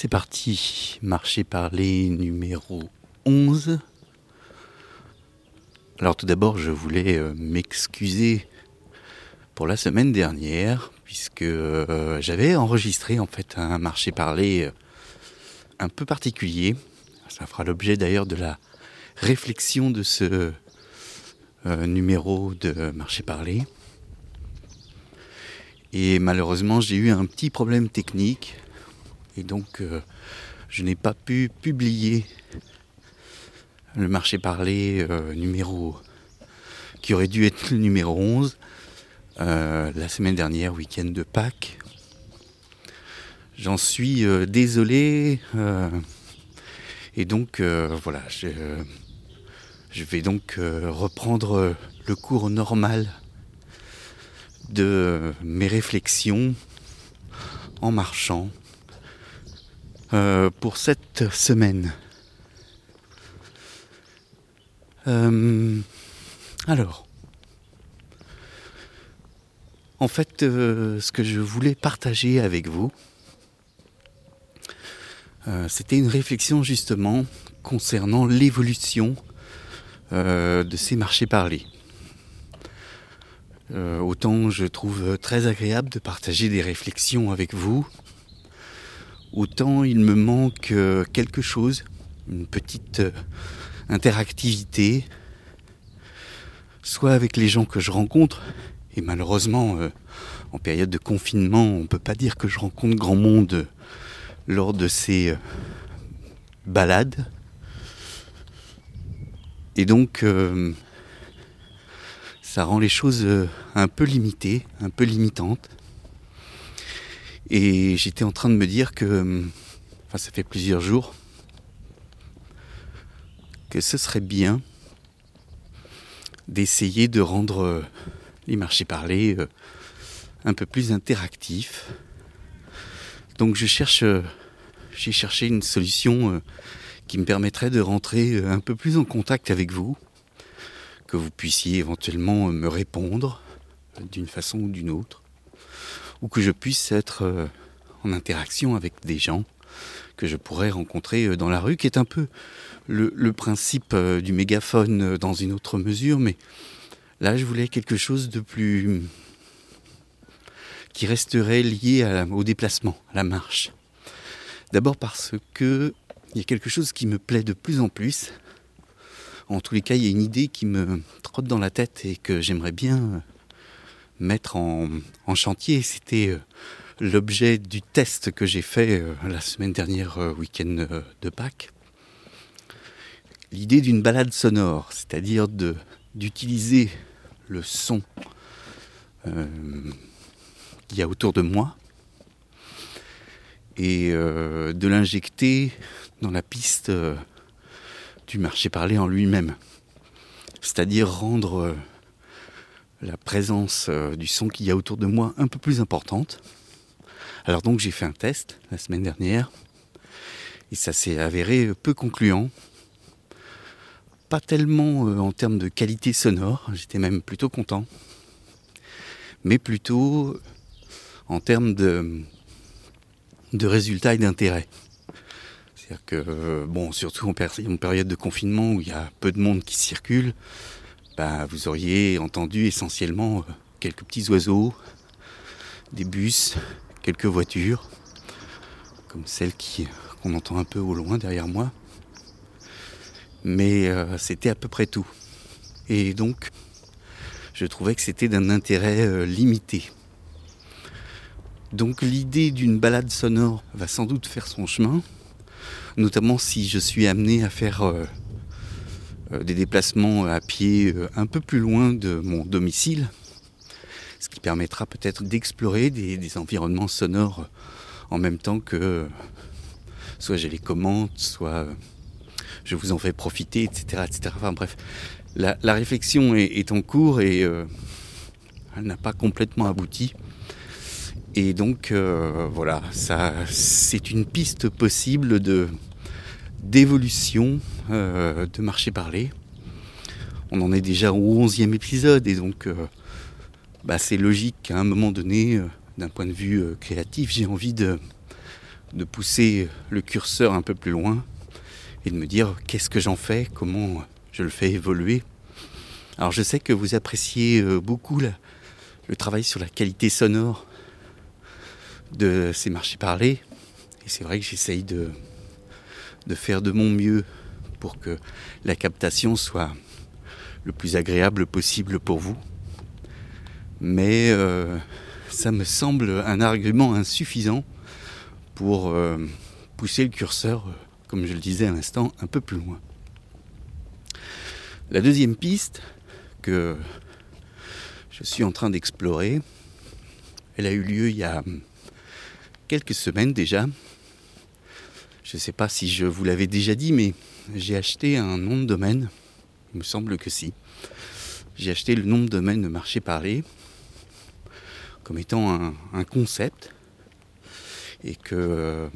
[0.00, 2.84] C'est parti, marché parler numéro
[3.24, 3.80] 11.
[5.98, 8.46] Alors tout d'abord, je voulais euh, m'excuser
[9.56, 14.70] pour la semaine dernière, puisque euh, j'avais enregistré en fait un marché parler euh,
[15.80, 16.76] un peu particulier.
[17.28, 18.56] Ça fera l'objet d'ailleurs de la
[19.16, 20.52] réflexion de ce
[21.64, 23.66] numéro de marché parler.
[25.92, 28.54] Et malheureusement, j'ai eu un petit problème technique
[29.38, 30.00] et donc, euh,
[30.68, 32.26] je n'ai pas pu publier
[33.94, 35.96] le marché parlé euh, numéro
[37.02, 38.58] qui aurait dû être le numéro 11
[39.38, 41.78] euh, la semaine dernière, week-end de Pâques.
[43.56, 45.40] J'en suis désolé.
[47.16, 48.48] et donc, voilà, je,
[49.90, 51.74] je, vais donc reprendre
[52.06, 53.08] le cours normal
[54.68, 56.54] de mes réflexions
[57.80, 58.48] en marchant
[60.14, 61.92] euh, pour cette semaine.
[65.06, 65.78] Euh,
[66.66, 67.06] alors,
[69.98, 72.90] en fait, euh, ce que je voulais partager avec vous,
[75.68, 77.24] c'était une réflexion justement
[77.62, 79.16] concernant l'évolution
[80.12, 81.64] de ces marchés parlés.
[83.74, 87.88] autant je trouve très agréable de partager des réflexions avec vous,
[89.38, 91.84] autant il me manque euh, quelque chose,
[92.28, 93.10] une petite euh,
[93.88, 95.04] interactivité,
[96.82, 98.42] soit avec les gens que je rencontre,
[98.96, 99.90] et malheureusement, euh,
[100.50, 103.68] en période de confinement, on ne peut pas dire que je rencontre grand monde
[104.48, 105.36] lors de ces
[106.66, 107.26] balades.
[109.76, 110.24] Et donc,
[112.40, 113.26] ça rend les choses
[113.74, 115.68] un peu limitées, un peu limitantes.
[117.50, 119.42] Et j'étais en train de me dire que,
[120.06, 121.14] enfin ça fait plusieurs jours,
[123.70, 124.60] que ce serait bien
[126.46, 127.82] d'essayer de rendre euh,
[128.46, 129.46] les marchés parlés euh,
[130.44, 131.90] un peu plus interactifs.
[133.38, 134.20] Donc je cherche, euh,
[134.94, 136.42] j'ai cherché une solution
[137.06, 139.96] qui me permettrait de rentrer un peu plus en contact avec vous,
[141.06, 143.40] que vous puissiez éventuellement me répondre
[144.12, 145.22] d'une façon ou d'une autre
[146.22, 147.46] ou que je puisse être euh,
[148.04, 149.44] en interaction avec des gens
[150.16, 152.26] que je pourrais rencontrer euh, dans la rue, qui est un peu
[152.86, 156.36] le, principe euh, du mégaphone dans une autre mesure, mais
[157.20, 159.02] là je voulais quelque chose de plus
[160.92, 163.72] qui resterait lié au déplacement, à la marche.
[164.72, 165.94] D'abord parce que
[166.34, 168.32] il y a quelque chose qui me plaît de plus en plus.
[169.48, 172.02] En tous les cas, il y a une idée qui me trotte dans la tête
[172.04, 173.22] et que j'aimerais bien
[174.20, 174.88] mettre en,
[175.34, 175.82] chantier.
[175.82, 176.38] C'était euh,
[177.00, 180.86] l'objet du test que j'ai fait euh, la semaine dernière, euh, week-end
[181.22, 181.70] de Pâques.
[183.52, 185.48] L'idée d'une balade sonore, c'est-à-dire
[186.14, 186.90] d'utiliser
[187.48, 188.02] le son
[189.24, 191.76] qu'il y a autour de moi
[193.78, 195.72] et de l'injecter
[196.20, 196.92] dans la piste
[198.26, 199.54] du marché parlé en lui-même.
[200.60, 201.74] C'est-à-dire rendre
[203.00, 206.40] la présence euh, du son qu'il y a autour de moi un peu plus importante.
[207.44, 209.50] Alors donc j'ai fait un test la semaine dernière
[210.72, 212.50] et ça s'est avéré peu concluant.
[214.28, 217.86] Pas tellement euh, en termes de qualité sonore, j'étais même plutôt content,
[219.44, 220.38] mais plutôt
[221.28, 222.24] en termes de,
[223.52, 224.66] résultats et d'intérêt.
[225.74, 229.38] C'est-à-dire que, euh, bon, surtout en, période de confinement où il y a peu de
[229.38, 230.34] monde qui circule,
[231.18, 234.72] bah, vous auriez entendu essentiellement euh, quelques petits oiseaux,
[235.92, 236.54] des bus,
[237.02, 237.90] quelques voitures,
[239.08, 239.50] comme celle
[240.22, 241.72] qu'on entend un peu au loin derrière moi.
[243.42, 245.08] Mais euh, c'était à peu près tout.
[245.88, 246.50] Et donc,
[247.52, 249.90] je trouvais que c'était d'un intérêt euh, limité.
[251.72, 255.02] Donc l'idée d'une balade sonore va sans doute faire son chemin,
[255.96, 257.82] notamment si je suis amené à faire
[259.30, 263.08] des déplacements à pied euh, un peu plus loin de mon domicile,
[264.20, 267.48] ce qui permettra peut-être d'explorer des, environnements sonores
[268.10, 269.06] en même temps que
[270.18, 271.66] soit j'ai les commandes, soit
[272.64, 274.04] je vous en fais profiter, etc.
[274.06, 274.34] etc.
[274.36, 274.76] Enfin bref,
[275.36, 277.64] la, réflexion est, en cours et euh,
[278.76, 280.14] elle n'a pas complètement abouti.
[281.34, 285.68] Et donc voilà, ça c'est une piste possible de,
[286.62, 287.60] d'évolution
[287.90, 289.30] euh, de marché parler.
[290.50, 292.74] On en est déjà au 11e épisode et donc euh,
[293.84, 295.66] bah, c'est logique qu'à un moment donné, euh,
[295.98, 297.98] d'un point de vue créatif, j'ai envie de,
[299.12, 301.22] pousser le curseur un peu plus loin
[302.06, 304.02] et de me dire qu'est-ce que j'en fais, comment
[304.32, 305.22] je le fais évoluer?
[306.16, 310.66] Alors je sais que vous appréciez beaucoup le travail sur la qualité sonore
[312.12, 313.40] de ces marchés parlés.
[314.06, 315.10] Et c'est vrai que j'essaye de,
[316.28, 317.24] de faire de mon mieux
[317.80, 318.18] pour que
[318.64, 319.72] la captation soit
[320.64, 322.36] le plus agréable possible pour vous.
[323.80, 324.78] Mais euh,
[325.30, 327.64] ça me semble un argument insuffisant
[328.54, 329.18] pour euh,
[329.76, 330.72] pousser le curseur, euh,
[331.06, 332.78] comme je le disais à l'instant, un peu plus loin.
[334.90, 335.80] La deuxième piste
[336.42, 336.76] que
[338.10, 339.40] je suis en train d'explorer,
[340.56, 341.42] elle a eu lieu il y a
[342.66, 343.66] quelques semaines déjà.
[345.30, 347.12] Je ne sais pas si je vous l'avais déjà dit, mais
[347.54, 349.10] j'ai acheté un nom de domaine.
[349.74, 350.54] Il me semble que si.
[351.54, 353.44] J'ai acheté le nom de domaine de marché parlé
[355.04, 356.72] comme étant un, concept
[358.02, 358.88] et que euh,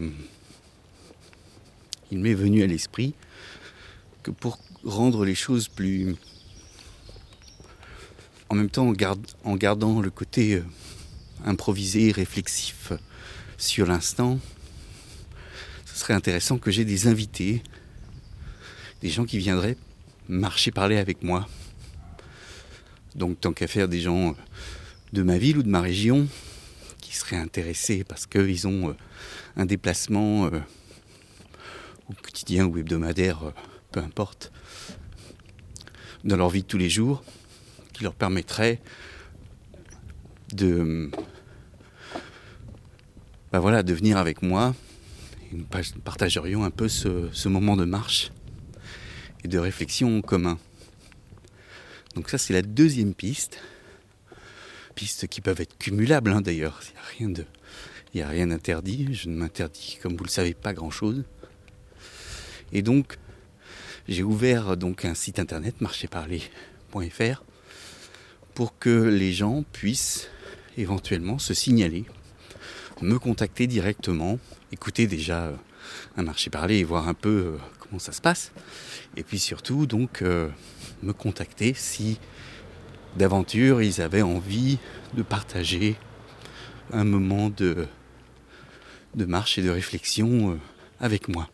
[2.11, 3.13] il m'est venu à l'esprit
[4.23, 6.17] que pour rendre les choses plus
[8.49, 8.91] en même temps
[9.45, 10.65] en, gardant le côté euh,
[11.45, 12.95] improvisé, réflexif
[13.59, 14.41] sur l'instant,
[15.93, 17.63] ce serait intéressant que j'ai des invités,
[19.03, 19.77] des gens qui viendraient
[20.29, 21.47] marcher parler avec moi.
[23.15, 24.35] Donc tant qu'à faire des gens
[25.13, 26.27] de ma ville ou de ma région
[27.01, 28.97] qui seraient intéressés parce qu'ils ont euh,
[29.57, 30.61] un déplacement euh,
[32.23, 33.53] quotidien ou hebdomadaire, euh,
[33.91, 34.51] peu importe,
[36.25, 37.23] dans leur vie de tous les jours,
[37.93, 38.81] qui leur permettrait
[40.55, 41.11] de,
[43.53, 44.75] bah voilà, de venir avec moi
[45.53, 45.67] nous
[46.05, 48.33] partagerions un peu ce, moment de marche
[49.45, 50.59] et de réflexion en commun.
[52.15, 53.61] Donc ça c'est la deuxième piste
[54.93, 56.81] pistes qui peuvent être cumulables hein, d'ailleurs.
[56.83, 57.45] Il n'y a rien de,
[58.15, 59.09] il a rien d'interdit.
[59.13, 61.25] Je ne m'interdis, comme vous le savez, pas grand-chose.
[62.73, 63.19] Et donc,
[64.09, 67.43] j'ai ouvert donc un site internet marchéparler.fr
[68.55, 70.29] pour que les gens puissent
[70.77, 72.05] éventuellement se signaler,
[73.01, 74.39] me contacter directement,
[74.73, 75.57] écouter déjà euh,
[76.17, 78.53] un marché parler et voir un peu euh, comment ça se passe.
[79.17, 80.49] Et puis surtout donc euh,
[81.03, 82.19] me contacter si
[83.17, 84.79] d'aventure, ils avaient envie
[85.15, 85.97] de partager
[86.93, 87.87] un moment de,
[89.15, 90.59] de marche et de réflexion
[90.99, 91.51] avec moi.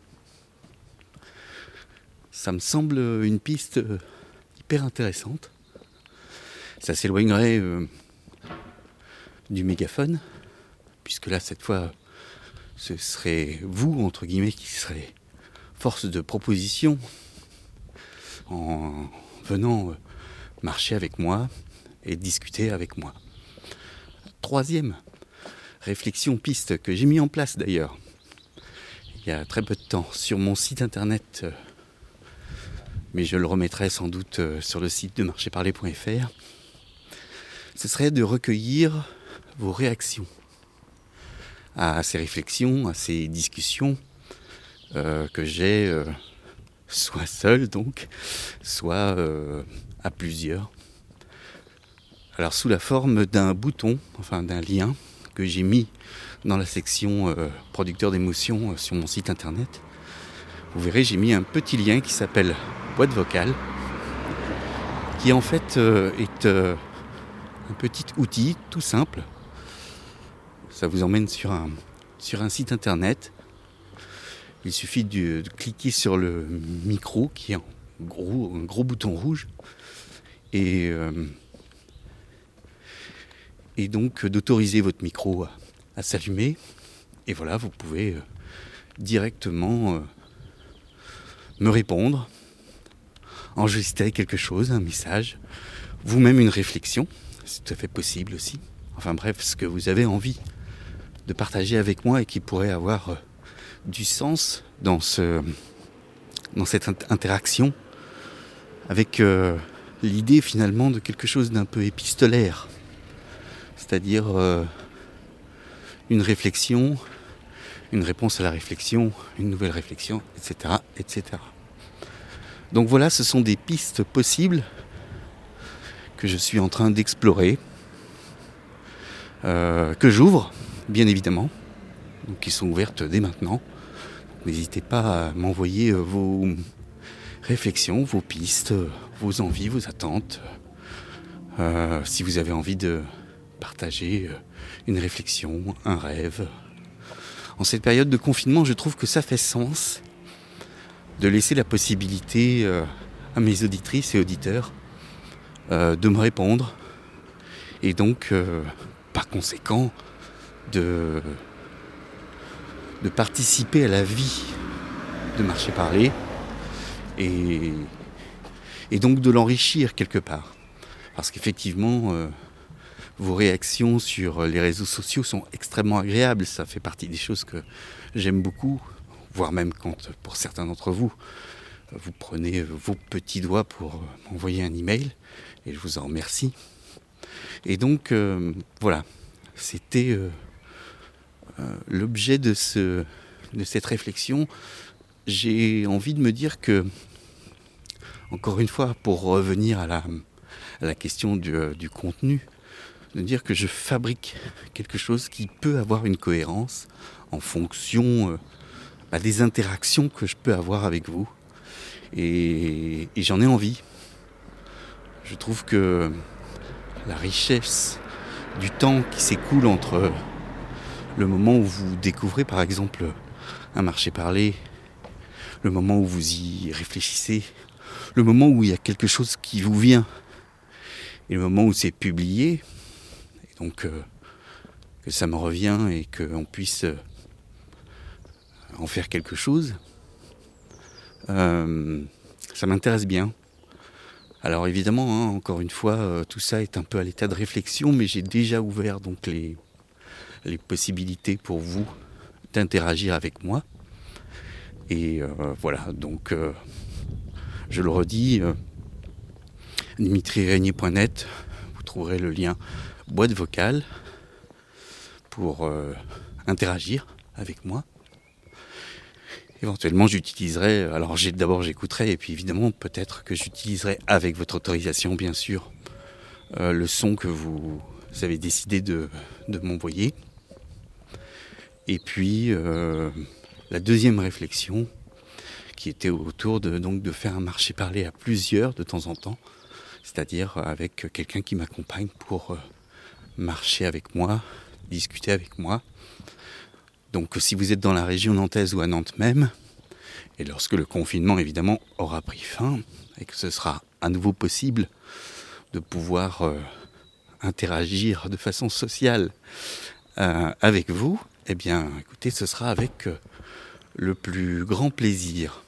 [2.31, 3.81] Ça me semble une piste
[4.61, 5.51] hyper intéressante.
[6.79, 7.61] Ça s'éloignerait
[9.51, 10.21] du mégaphone,
[11.03, 11.91] puisque là, cette fois,
[12.79, 15.15] ce serait vous, entre guillemets, qui serez
[15.75, 16.99] force de proposition
[18.47, 19.11] en
[19.45, 19.95] venant
[20.63, 21.51] marcher avec moi
[22.05, 23.13] et discuter avec moi.
[24.41, 24.97] Troisième
[25.83, 27.99] réflexion piste que j'ai mis en place d'ailleurs
[29.29, 31.51] il y a très peu de temps sur mon site internet, euh,
[33.13, 36.31] mais je le remettrai sans doute euh, sur le site de marchéparler.fr,
[37.75, 39.07] ce serait de recueillir
[39.59, 40.27] vos réactions
[41.79, 43.97] à ces réflexions, à ces discussions
[44.97, 45.91] euh, que j'ai
[46.89, 48.09] soit seul donc,
[48.63, 49.17] soit
[50.03, 50.71] à plusieurs.
[52.39, 54.95] Alors sous la forme d'un bouton, enfin d'un lien
[55.35, 55.89] que j'ai mis
[56.45, 59.81] dans la section euh, producteur d'émotions euh, sur mon site internet.
[60.75, 62.55] Vous verrez, j'ai mis un petit lien qui s'appelle
[62.97, 63.53] boîte vocale,
[65.19, 69.23] qui en fait euh, est un petit outil tout simple.
[70.79, 71.71] Ça vous emmène sur un,
[72.21, 73.33] sur un site internet.
[74.65, 76.47] Il suffit de, cliquer sur le
[76.85, 77.65] micro qui est en
[78.01, 79.49] gros, un gros bouton rouge
[80.53, 81.27] et, euh,
[83.77, 85.49] et donc d'autoriser votre micro
[85.97, 86.57] à, s'allumer.
[87.27, 88.21] Et voilà, vous pouvez euh,
[89.01, 90.01] directement euh,
[91.59, 92.31] me répondre,
[93.57, 95.41] enregistrer quelque chose, un message,
[96.05, 97.09] vous-même une réflexion,
[97.45, 98.61] c'est tout à fait possible aussi.
[98.97, 100.39] Enfin bref, ce que vous avez envie
[101.29, 103.19] de partager avec moi et qui pourrait avoir
[103.85, 105.43] du sens dans, ce,
[106.57, 107.73] dans cette interaction
[108.89, 109.23] avec
[110.03, 112.69] l'idée finalement de quelque chose d'un peu épistolaire,
[113.77, 114.65] c'est-à-dire euh,
[116.11, 116.97] une réflexion,
[117.93, 121.23] une réponse à la réflexion, une nouvelle réflexion, etc., etc.
[122.73, 124.63] Donc voilà, ce sont des pistes possibles
[126.17, 127.59] que je suis en train d'explorer,
[129.45, 130.53] euh, que j'ouvre,
[130.89, 131.51] bien évidemment,
[132.41, 133.61] qui sont ouvertes dès maintenant.
[134.47, 136.49] N'hésitez pas à m'envoyer euh, vos
[137.43, 138.75] réflexions, vos pistes,
[139.21, 140.41] vos envies, vos attentes.
[141.59, 143.03] Euh, si vous avez envie de
[143.61, 144.35] partager euh,
[144.87, 146.47] une réflexion, un rêve,
[147.59, 150.01] en cette période de confinement, je trouve que ça fait sens
[151.21, 152.65] de laisser la possibilité
[153.35, 154.73] à mes auditrices et auditeurs
[155.69, 156.77] de me répondre
[157.83, 158.33] et donc
[159.13, 159.91] par conséquent
[160.73, 161.23] de,
[163.17, 164.43] participer à la vie
[165.39, 166.11] de marché parler
[167.17, 167.73] et,
[168.91, 170.55] et donc de l'enrichir quelque part.
[171.17, 172.29] Parce qu'effectivement,
[173.19, 176.47] vos réactions sur les réseaux sociaux sont extrêmement agréables.
[176.47, 177.63] Ça fait partie des choses que
[178.15, 178.81] j'aime beaucoup,
[179.35, 181.13] voire même quand, pour certains d'entre vous,
[181.93, 185.11] vous prenez vos petits doigts pour m'envoyer un email,
[185.67, 186.53] et je vous en remercie.
[187.65, 189.05] Et donc, euh, voilà,
[189.55, 190.31] c'était euh, euh,
[191.89, 193.05] l'objet de, ce,
[193.53, 194.47] de cette réflexion.
[195.27, 196.87] J'ai envie de me dire que,
[198.31, 200.05] encore une fois, pour revenir à la,
[200.81, 202.47] la question du, du contenu,
[203.15, 204.37] de dire que je fabrique
[204.75, 206.89] quelque chose qui peut avoir une cohérence
[207.31, 208.37] en fonction euh,
[209.11, 211.29] bah, des interactions que je peux avoir avec vous.
[212.17, 213.83] Et, j'en ai envie.
[215.25, 216.11] Je trouve que
[217.07, 217.99] la richesse
[218.61, 220.11] du temps qui s'écoule entre
[221.19, 223.07] le moment où vous découvrez par exemple
[223.75, 224.55] un marché parlé,
[225.63, 227.43] le moment où vous y réfléchissez,
[228.15, 230.07] le moment où il y a quelque chose qui vous vient,
[231.29, 232.63] et le moment où c'est publié,
[233.59, 234.01] donc euh,
[235.03, 236.95] que ça me revient et qu'on puisse euh,
[238.79, 239.75] en faire quelque chose,
[241.31, 242.01] euh,
[242.55, 243.33] ça m'intéresse bien.
[244.43, 247.91] Alors évidemment, hein, encore une fois, tout ça est un peu à l'état de réflexion,
[247.91, 249.57] mais j'ai déjà ouvert donc les,
[250.45, 251.87] les possibilités pour vous
[252.53, 253.63] d'interagir avec moi.
[254.91, 255.21] Et
[255.61, 256.35] voilà, donc
[257.69, 258.41] je le redis,
[259.99, 261.27] dimitriregnier.net,
[261.75, 262.57] vous trouverez le lien
[263.11, 263.83] boîte vocale
[265.31, 265.93] pour euh,
[266.47, 267.85] interagir avec moi.
[269.63, 275.33] Éventuellement, j'utiliserai, alors d'abord j'écouterai, et puis évidemment, peut-être que j'utiliserai avec votre autorisation, bien
[275.33, 275.73] sûr,
[276.59, 277.81] euh, le son que vous
[278.23, 279.09] avez décidé de,
[279.63, 280.15] m'envoyer.
[281.89, 283.11] Et puis, euh,
[283.71, 284.87] la deuxième réflexion,
[285.75, 289.15] qui était autour de, donc, de faire un marché parler à plusieurs de temps en
[289.15, 289.39] temps,
[290.03, 292.59] c'est-à-dire avec quelqu'un qui m'accompagne pour
[293.39, 294.43] marcher avec moi,
[294.91, 295.83] discuter avec moi.
[297.13, 299.51] Donc si vous êtes dans la région nantaise ou à Nantes même,
[300.39, 302.81] et lorsque le confinement évidemment aura pris fin,
[303.19, 304.89] et que ce sera à nouveau possible
[305.73, 306.59] de pouvoir euh,
[307.41, 309.31] interagir de façon sociale
[310.19, 313.17] euh, avec vous, eh bien écoutez, ce sera avec euh,
[313.97, 315.63] le plus grand plaisir.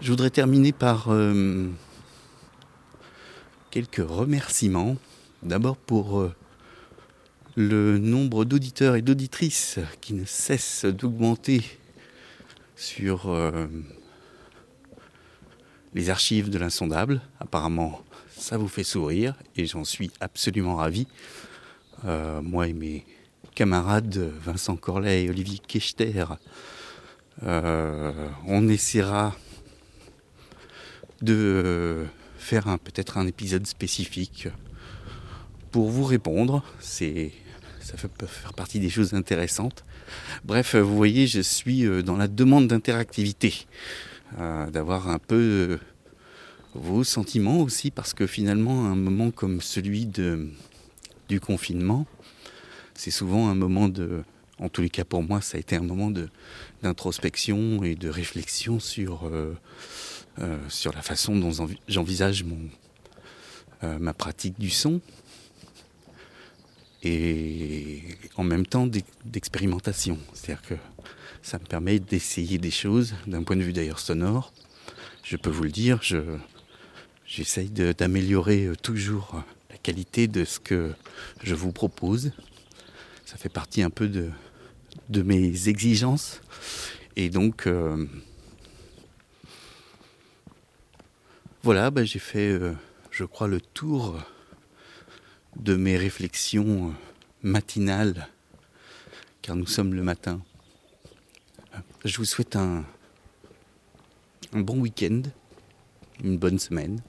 [0.00, 1.68] Je voudrais terminer par euh,
[3.70, 4.96] quelques remerciements.
[5.42, 6.34] D'abord pour euh,
[7.56, 11.64] le nombre d'auditeurs et d'auditrices qui ne cesse d'augmenter
[12.76, 13.66] sur euh,
[15.94, 17.20] les archives de l'insondable.
[17.40, 21.06] Apparemment, ça vous fait sourire et j'en suis absolument ravi.
[22.04, 23.04] moi et mes
[23.54, 26.26] camarades Vincent Corlet et Olivier Kechter,
[27.42, 29.34] on essaiera
[31.22, 32.04] de euh,
[32.38, 34.48] faire peut-être un épisode spécifique
[35.70, 36.62] pour vous répondre.
[36.80, 37.32] C'est,
[37.86, 39.84] ça peut faire partie des choses intéressantes.
[40.44, 43.66] Bref, vous voyez, je suis euh, dans la demande d'interactivité,
[44.38, 45.78] euh, d'avoir un peu
[46.74, 50.48] vos sentiments aussi, parce que finalement, un moment comme celui de,
[51.28, 52.06] du confinement,
[52.94, 54.22] c'est souvent un moment de,
[54.58, 56.12] en tous les cas pour moi, ça a été un moment
[56.82, 59.30] d'introspection et de réflexion sur
[60.38, 61.50] euh, sur la façon dont
[61.88, 62.44] j'envisage
[63.82, 65.00] euh, ma pratique du son
[67.06, 68.02] et
[68.36, 68.88] en même temps
[69.24, 70.18] d'expérimentation.
[70.32, 70.74] C'est-à-dire que
[71.42, 74.52] ça me permet d'essayer des choses d'un point de vue d'ailleurs sonore.
[75.22, 76.00] Je peux vous le dire,
[77.26, 80.92] j'essaye d'améliorer euh, toujours la qualité de ce que
[81.42, 82.32] je vous propose.
[83.24, 86.40] Ça fait partie un peu de, mes exigences.
[87.16, 87.66] Et donc,
[91.66, 92.74] Voilà, bah, j'ai fait, euh,
[93.10, 94.20] je crois, le tour
[95.56, 96.92] de mes réflexions euh,
[97.42, 98.28] matinales,
[99.42, 100.42] car nous sommes le matin.
[102.04, 102.84] Je vous souhaite un,
[104.52, 105.22] un bon week-end,
[106.22, 107.00] une bonne semaine,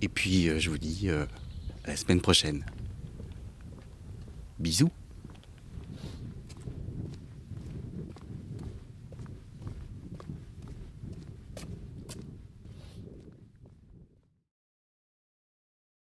[0.00, 1.26] et puis euh, je vous dis à
[1.86, 2.64] la semaine prochaine.
[4.58, 4.92] Bisous